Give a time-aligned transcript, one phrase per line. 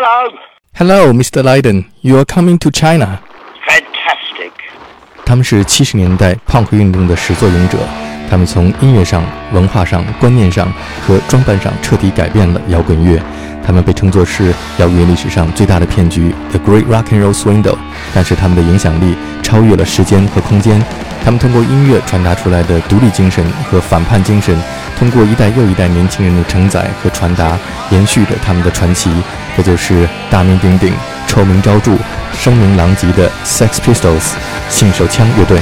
[0.00, 0.30] Hello.
[0.76, 1.42] Hello, Mr.
[1.42, 1.86] Lydon.
[2.02, 3.18] You are coming to China.
[3.66, 4.52] Fantastic.
[5.24, 7.78] 他们是七十年代 punk 运动的始作俑者，
[8.30, 10.72] 他们从音乐上、文化上、观念上
[11.04, 13.20] 和装扮上彻底改变了摇滚乐。
[13.66, 17.76] 他们被称作是摇滚乐历史上最大的骗局 ——The Great Rock and Roll Swindle。
[18.14, 20.80] 但是他们的影响力超越了时间和空间。
[21.24, 24.56] 他们通过音乐传达出来的独立精神和反叛精神，
[24.98, 27.56] 通过一代又一代年轻人的承载和传达，
[27.90, 29.10] 延续着他们的传奇。
[29.56, 30.92] 这就是大名鼎鼎、
[31.28, 31.92] 臭名昭著、
[32.32, 34.32] 声名狼藉的 Sex Pistols
[34.68, 35.60] 性手枪乐队。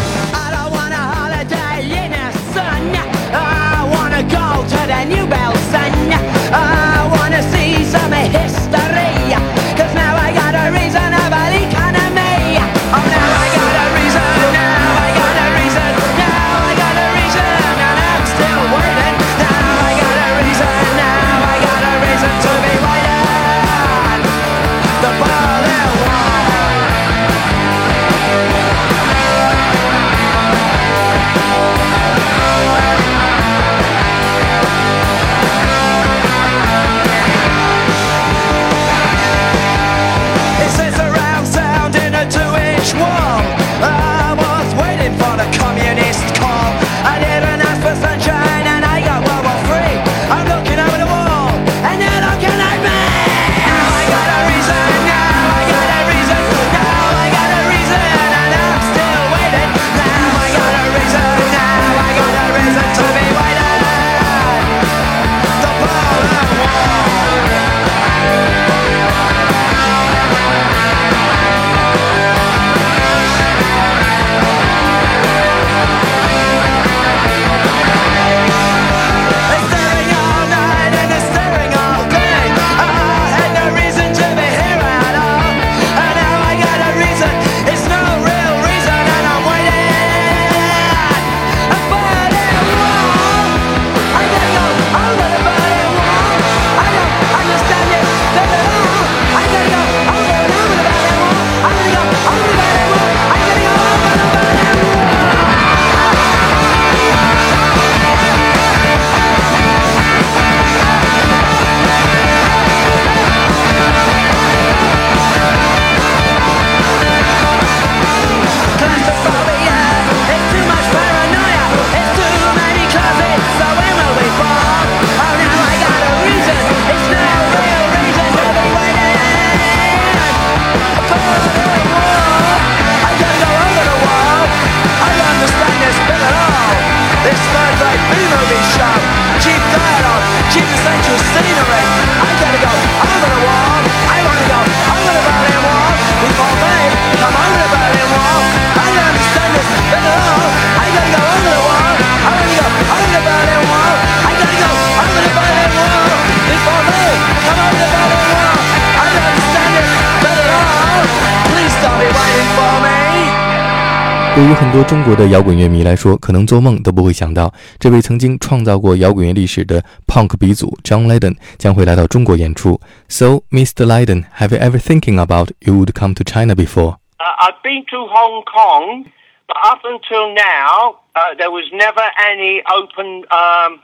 [164.46, 172.80] 于很多中国的摇滚乐迷来说，可能做梦都不会想到，这位曾经创造过摇滚乐历史的 Punk 鼻祖 John Lydon 将会来到中国演出。
[173.08, 173.86] So, Mr.
[173.86, 176.98] Lydon, have you ever thinking about you would come to China before?
[177.20, 179.06] Uh, I've been to Hong Kong,
[179.48, 183.82] but up until now, uh, there was never any open um,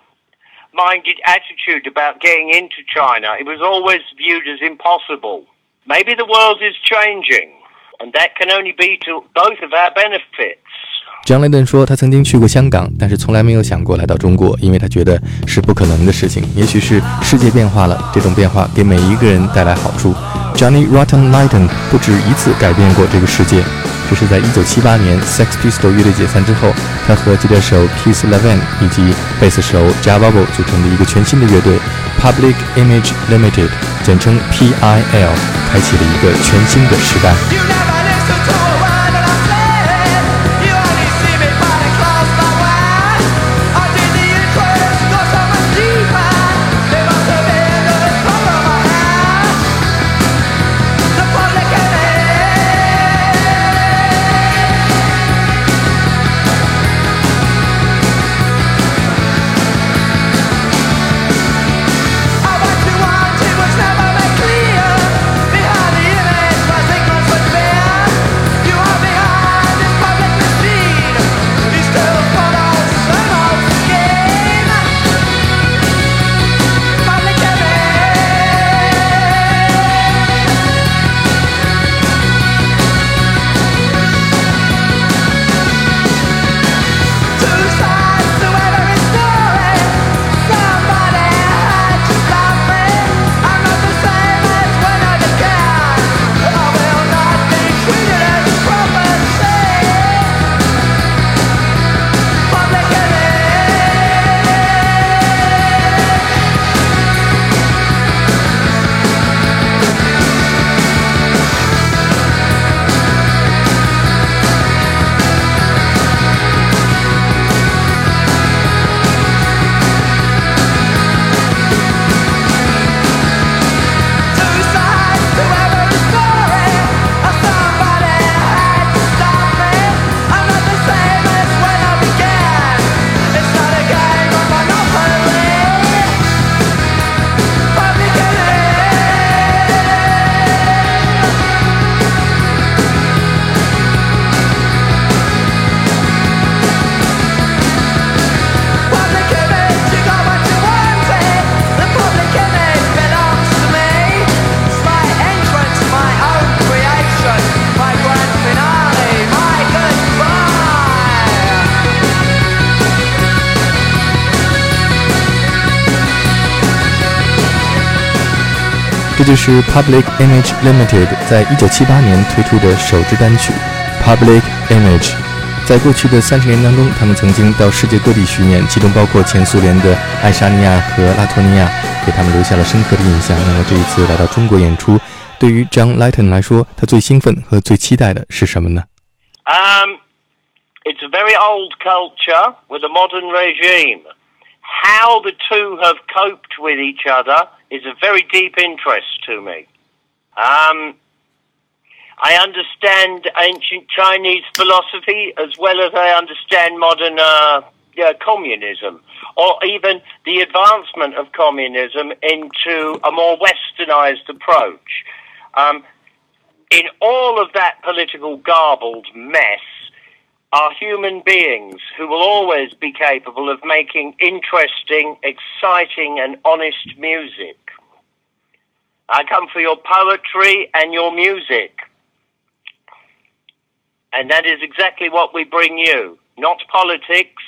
[0.74, 3.35] minded attitude about getting into China.
[3.38, 5.46] It was always viewed as impossible.
[5.85, 7.52] Maybe the world is changing.
[8.03, 10.59] And that can only be to both of our benefits.
[11.25, 16.43] 张雷顿说，他曾经去过香港，但是从来没有想过来到中国，因为他觉得是不可能的事情。
[16.57, 20.13] 也许是世界变化了，这种变化给每一个人带来好处。
[20.55, 23.63] Johnny Rotten l i g h t e n 不止一次改变过这个世界，
[24.09, 26.73] 这是在1978年 Sex p i s t o l 乐队解散之后，
[27.07, 31.79] 他和吉他手 Keith Leven 以及贝斯手 Javao 组成的一个全新的乐队
[32.21, 33.69] Public Image Limited，
[34.04, 35.33] 简称 PIL，
[35.71, 37.34] 开启了一个全新的时代。
[169.22, 173.53] 这就是 Public Image Limited 在一九七八年推出的首支单曲
[174.03, 175.10] 《Public Image》。
[175.65, 181.71] 在过去的三十年当中，他们曾经到世界各地巡演，其中包括前苏联的爱沙尼亚和拉脱尼亚，
[182.04, 183.39] 给他们留下了深刻的印象。
[183.47, 184.98] 那么这一次来到中国演出，
[185.39, 188.83] 对于 John Layton 来说，他最兴奋和最期待的是什么呢
[189.45, 190.01] ？Um,
[190.83, 194.01] it's a very old culture with a modern regime.
[194.83, 197.39] How the two have coped with each other
[197.71, 199.69] is a very deep interest to me.
[200.37, 200.97] Um,
[202.19, 207.63] I understand ancient Chinese philosophy as well as I understand modern uh,
[207.97, 209.01] yeah, communism,
[209.37, 215.05] or even the advancement of communism into a more westernized approach.
[215.55, 215.84] Um,
[216.73, 219.61] in all of that political garbled mess,
[220.53, 227.57] are human beings who will always be capable of making interesting, exciting, and honest music.
[229.09, 231.78] I come for your poetry and your music.
[234.13, 236.19] And that is exactly what we bring you.
[236.37, 237.43] Not politics,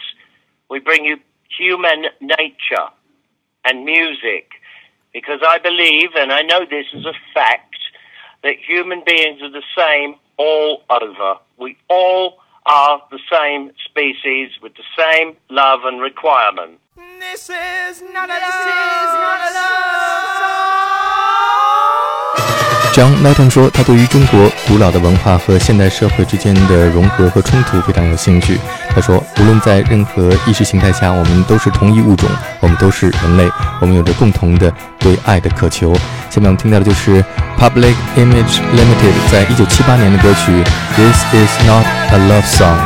[0.71, 1.19] we bring you
[1.59, 2.89] human nature
[3.67, 4.49] and music.
[5.13, 7.77] Because I believe, and I know this is a fact,
[8.43, 11.39] that human beings are the same all over.
[11.59, 16.81] We all are the same species with the same love and requirement.
[17.21, 18.41] This is not a
[22.95, 28.57] 张 Layton 说，他对于中国古老的文化和现代社会之间的融合和冲突非常有兴趣。
[28.95, 32.29] 他说，无论在任何意识形态下，我们都是同一物种，
[32.61, 33.51] 我们都是人类，
[33.81, 35.93] 我们有着共同的对爱的渴求。
[36.31, 37.21] 下面我们听到的就是
[37.59, 40.53] Public Image Limited 在一九七八年的歌曲
[40.95, 42.79] 《This Is Not a Love Song》。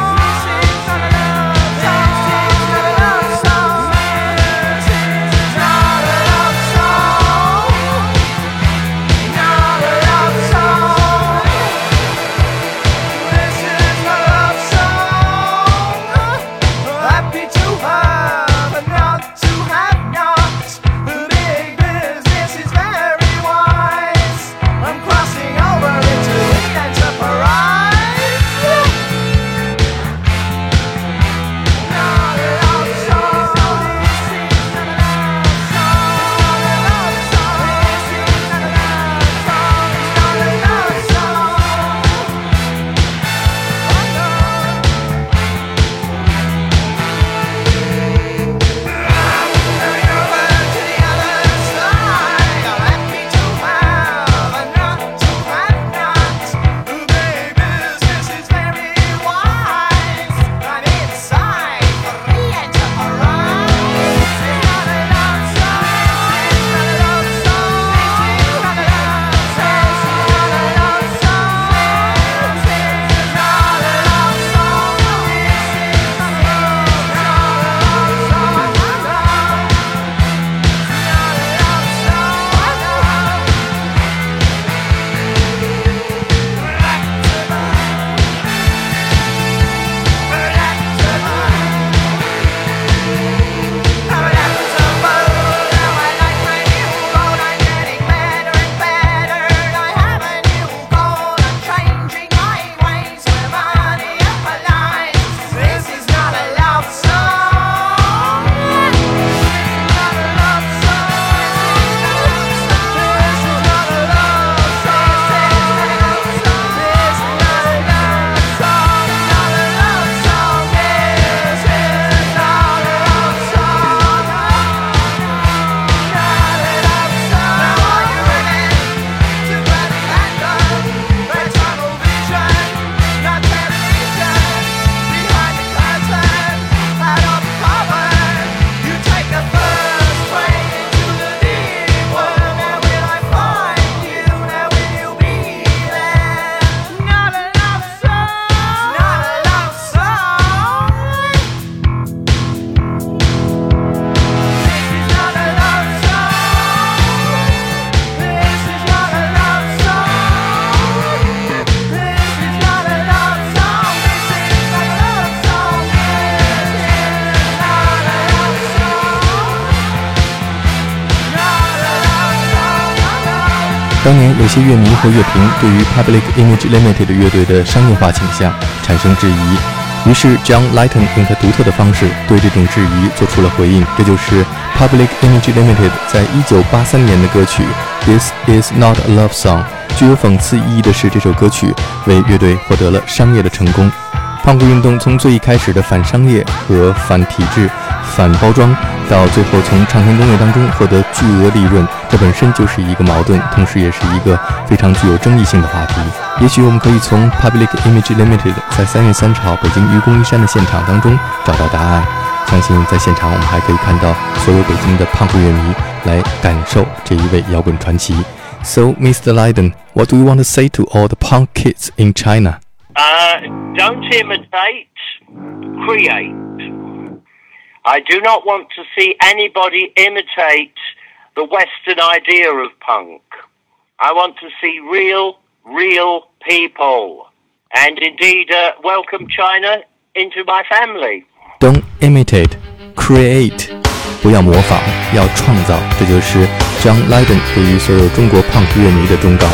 [174.09, 178.51] 当年有些乐迷和乐评对于 Public Image Limited 乐队的商业化倾向
[178.83, 184.43] 产生质疑，于是 John Layton 用他独特的方式对这种质疑做出了回应，这就是
[184.79, 187.63] Public Image Limited 在一九八三年的歌曲
[188.07, 189.63] This is not a love song。
[189.99, 191.75] 具有讽刺意义的是，这首歌曲
[192.07, 193.93] 为乐队获得了商业的成功。
[194.43, 197.69] 胖虎运动从最一开始的反商业和反体制、
[198.17, 198.75] 反包装，
[199.11, 204.37] 到最后从唱片工业当中获得巨额利润，这本身就是一个矛盾，同时也是一个
[204.67, 205.95] 非常具有争议性的话题。
[206.41, 212.03] 也许我们可以从 Public Image Limited 在三月三十号北京愚公移山的现场当中找到答案。
[212.47, 215.75] 相信在现场我们还可以看到所有北京的 punk 乐迷
[216.07, 218.15] 来感受这一位摇滚传奇。
[218.63, 219.35] So, Mr.
[219.35, 222.61] Lydon, what do you want to say to all the punk kids in China?
[222.97, 223.41] Uh,
[223.77, 224.89] don't imitate,
[225.85, 226.35] create.
[227.85, 230.73] I do not want to see anybody imitate
[231.38, 233.22] the Western idea of punk.
[233.98, 237.28] I want to see real, real people.
[237.76, 239.84] And indeed, uh, welcome China
[240.16, 241.26] into my family.
[241.60, 242.58] Don't imitate,
[242.96, 243.70] create.
[244.22, 244.80] 不要模仿，
[245.16, 245.78] 要创造。
[246.00, 246.46] 这就是
[246.82, 249.48] John Lydon 对于所有中国 punk 乐迷的忠告。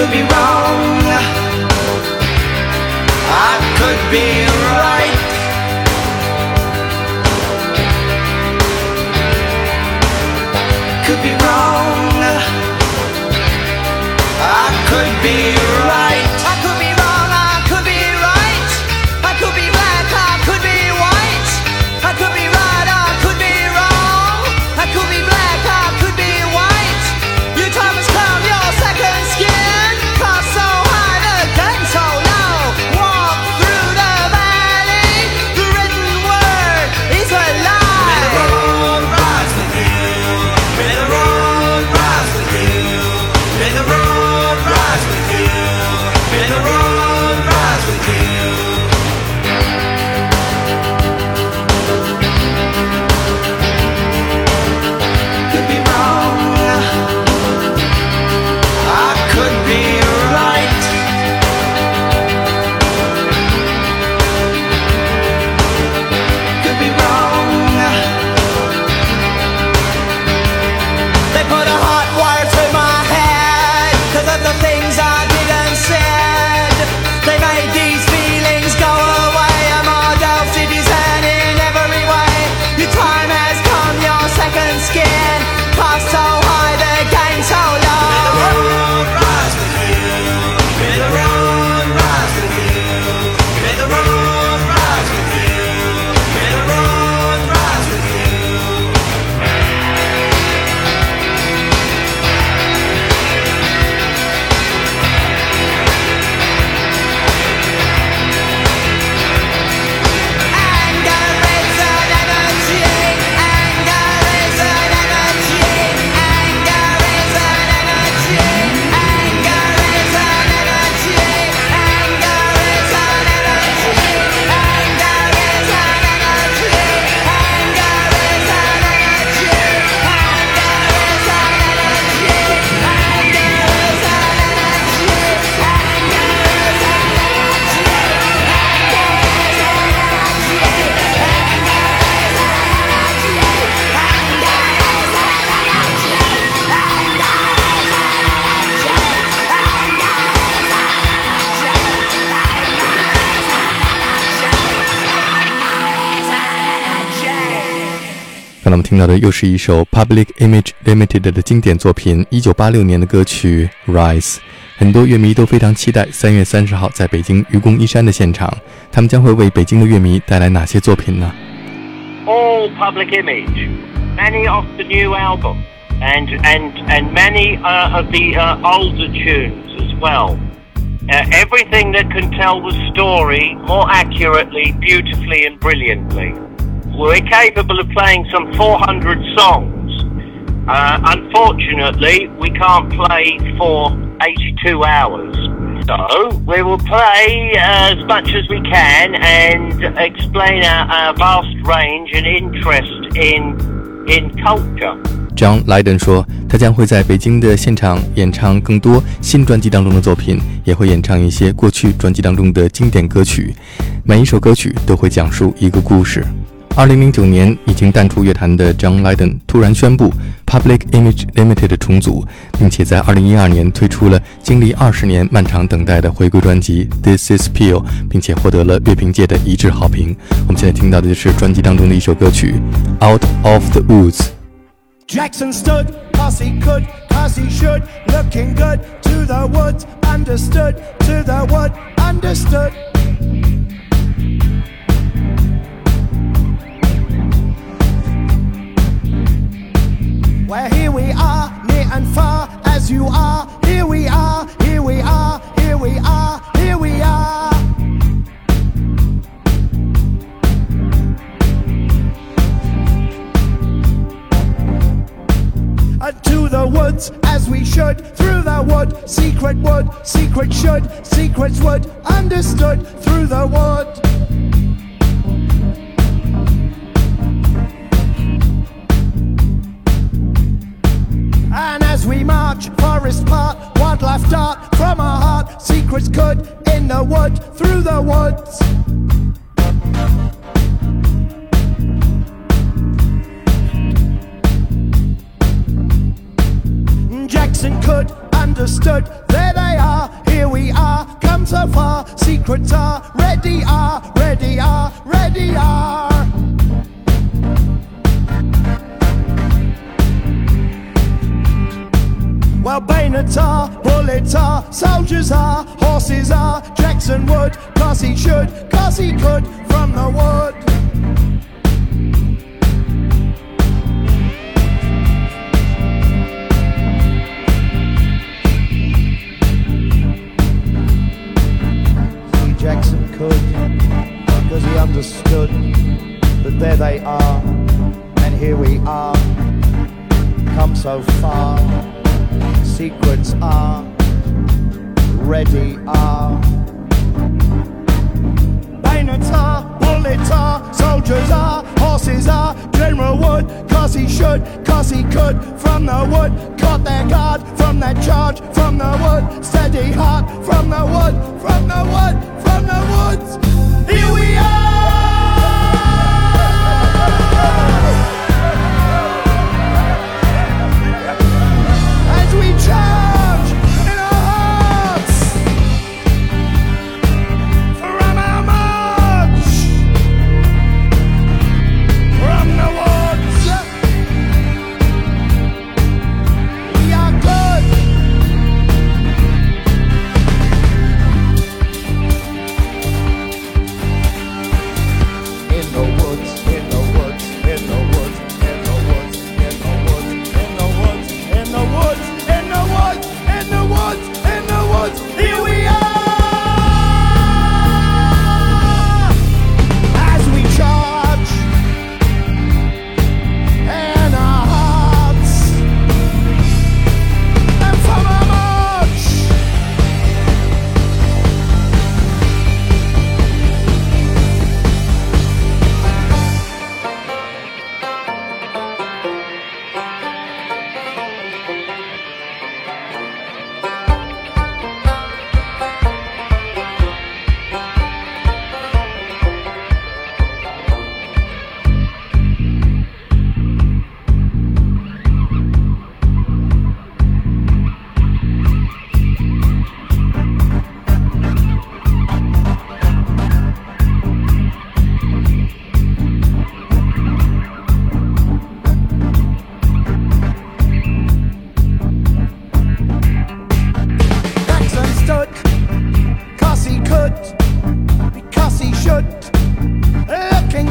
[0.00, 1.02] could be wrong.
[3.28, 4.49] I could be
[158.69, 164.35] 刚才我们听到的又是一首 Public Image Limited 的经典作品，一九八六年的歌曲《Rise》。
[164.77, 168.51] 很多乐迷都非常期待三月三十号在北京愚公移山的现场，
[168.91, 171.31] 他们将会为北京的乐迷带来哪些作品呢？
[172.25, 173.69] All Public Image,
[174.17, 175.57] many of the new album,
[176.01, 180.37] and and and many uh, of the uh, older tunes as well.
[181.07, 186.33] Uh, everything that can tell the story more accurately, beautifully, and brilliantly.
[186.99, 189.91] We're capable of playing some 400 songs.
[190.67, 193.91] Uh, unfortunately, we can't play for
[194.21, 195.35] 82 hours.
[195.85, 202.11] So we will play as much as we can and explain our, our vast range
[202.13, 203.55] and interest in
[204.07, 204.95] in culture.
[205.35, 213.53] John Lydon 说，他将会在北京的现场演唱更多新专辑当中的作品，也会演唱一些过去专辑当中的经典歌曲。
[214.03, 216.25] 每一首歌曲都会讲述一个故事。
[216.80, 220.10] 二零零九年已经淡出乐坛的 John Lydon 突然宣布
[220.46, 222.26] Public Image Limited 重组，
[222.58, 230.16] 并且在二零一二年推出了经历二十年漫长等待的回归专辑 This Is Peel，并且获得了乐评界的一致好评。
[230.48, 232.54] 我们现在听到的就是专辑当中的一首歌曲
[233.02, 234.28] Out of the Woods。
[235.06, 241.46] Jackson stood, as he could, as he should, looking good to the woods, understood, to the
[241.50, 242.72] wood, understood.
[250.50, 253.48] Well, here we are, near and far as you are.
[253.66, 257.54] Here we are, here we are, here we are, here we are.
[266.00, 271.60] And to the woods as we should, through the wood, secret wood, secret should, secrets
[271.60, 274.19] would, understood through the wood.
[282.00, 286.38] As we march, forest part, wildlife dart from our heart, secrets good
[286.72, 288.58] in the wood, through the woods.
[297.26, 303.62] Jackson could, understood, there they are, here we are, come so far, secrets are, ready
[303.66, 306.09] are, ready are, ready are.
[312.70, 316.62] Well, bayonets are, bullets are, soldiers are, horses are.
[316.76, 320.79] Jackson would, cause he should, cause he could, from the wood.
[345.44, 346.36] Ready ah.
[346.36, 346.40] are.
[348.82, 355.02] Bayonets are, bullets are, soldiers are, horses are, General Wood, cause he should, cause he
[355.04, 360.26] could, from the wood, caught their guard, from their charge, from the wood, steady heart,
[360.44, 363.69] from the wood, from the wood, from the woods.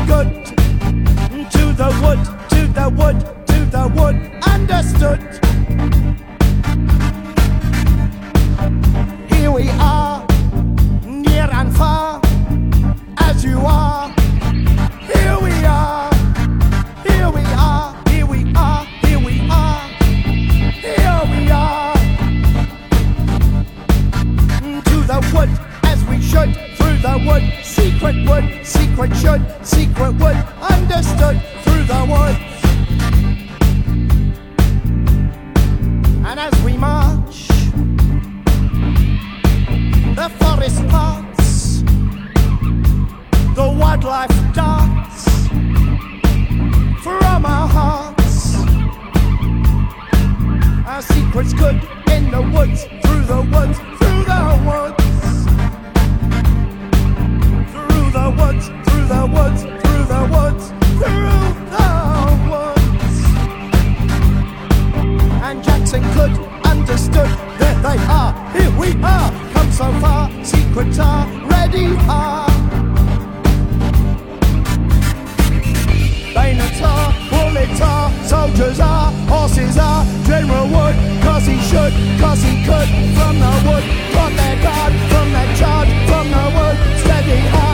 [0.10, 0.46] good.
[1.54, 2.22] To the wood,
[2.54, 3.18] to the wood,
[3.50, 4.16] to the wood,
[4.56, 5.22] understood.
[59.34, 60.66] Woods, through the woods,
[61.00, 61.40] through
[61.76, 61.90] the
[62.50, 63.16] woods.
[65.46, 66.34] And Jackson could
[66.66, 68.32] understood that they are.
[68.56, 72.50] Here we are, come so far, secrets are ready are.
[77.82, 83.40] Are, are, soldiers are, horses are, General Wood, cause he should, cause he could, from
[83.40, 87.69] the wood, from their guard, from their charge, from the wood, steady heart,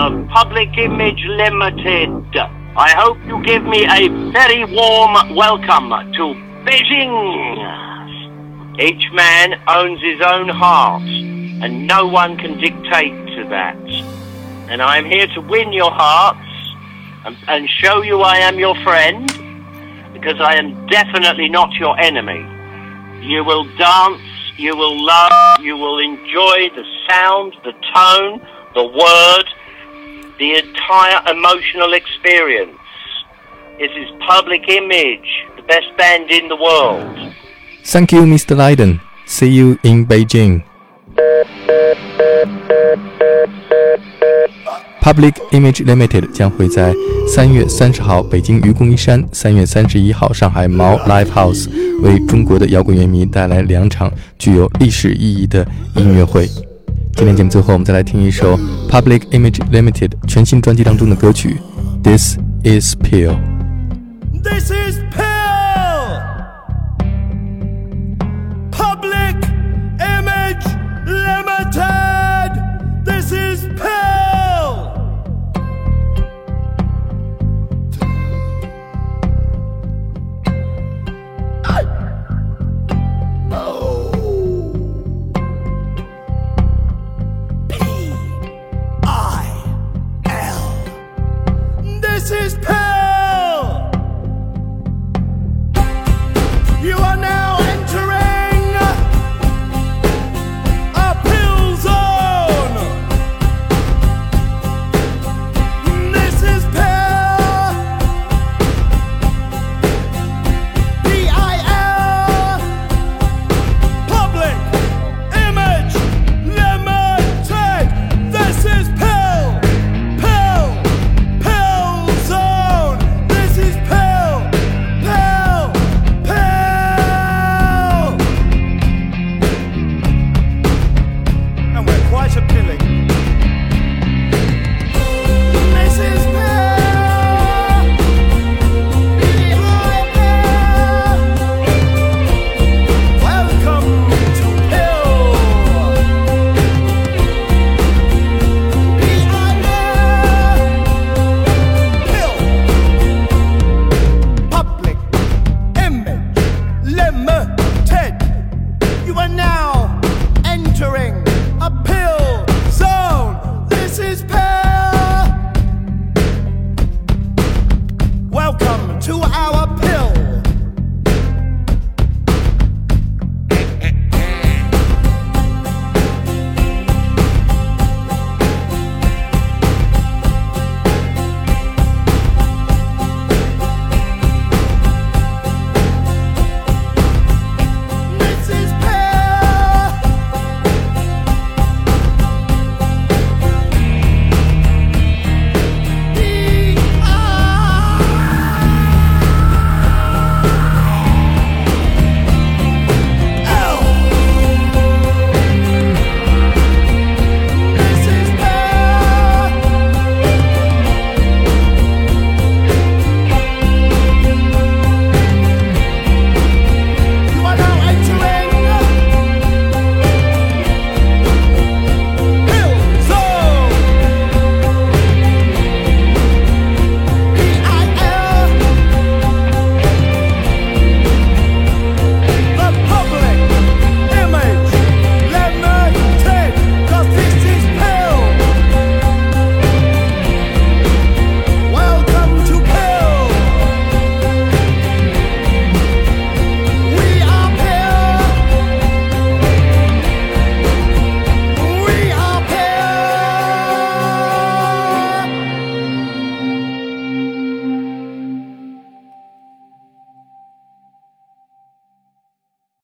[0.00, 2.34] of Public Image Limited.
[2.74, 6.34] I hope you give me a very warm welcome to
[6.64, 7.12] Beijing.
[8.80, 13.76] Each man owns his own heart, and no one can dictate to that.
[14.70, 16.48] And I am here to win your hearts
[17.26, 19.26] and, and show you I am your friend,
[20.14, 22.40] because I am definitely not your enemy.
[23.20, 24.22] You will dance,
[24.56, 28.40] you will love, you will enjoy the sound, the tone,
[28.72, 29.44] the word,
[30.40, 32.74] the entire emotional experience.
[33.78, 37.32] It's his public image, the best band in the world.
[37.84, 38.56] Thank you, Mr.
[38.56, 39.00] Lydon.
[39.26, 40.62] See you in Beijing.
[45.00, 46.94] Public Image Limited 将会在
[47.26, 51.68] 三月三十号北京愚公移山，三月三十一号上海毛 Live House
[52.02, 56.48] 为中国的摇滚乐迷带来两场具有历史意义的音乐会。
[57.20, 58.56] 今天节目最后，我们再来听一首
[58.88, 61.58] Public Image Limited 全新专辑当中的歌曲
[62.02, 63.36] 《This Is Peel》。
[64.42, 65.00] This is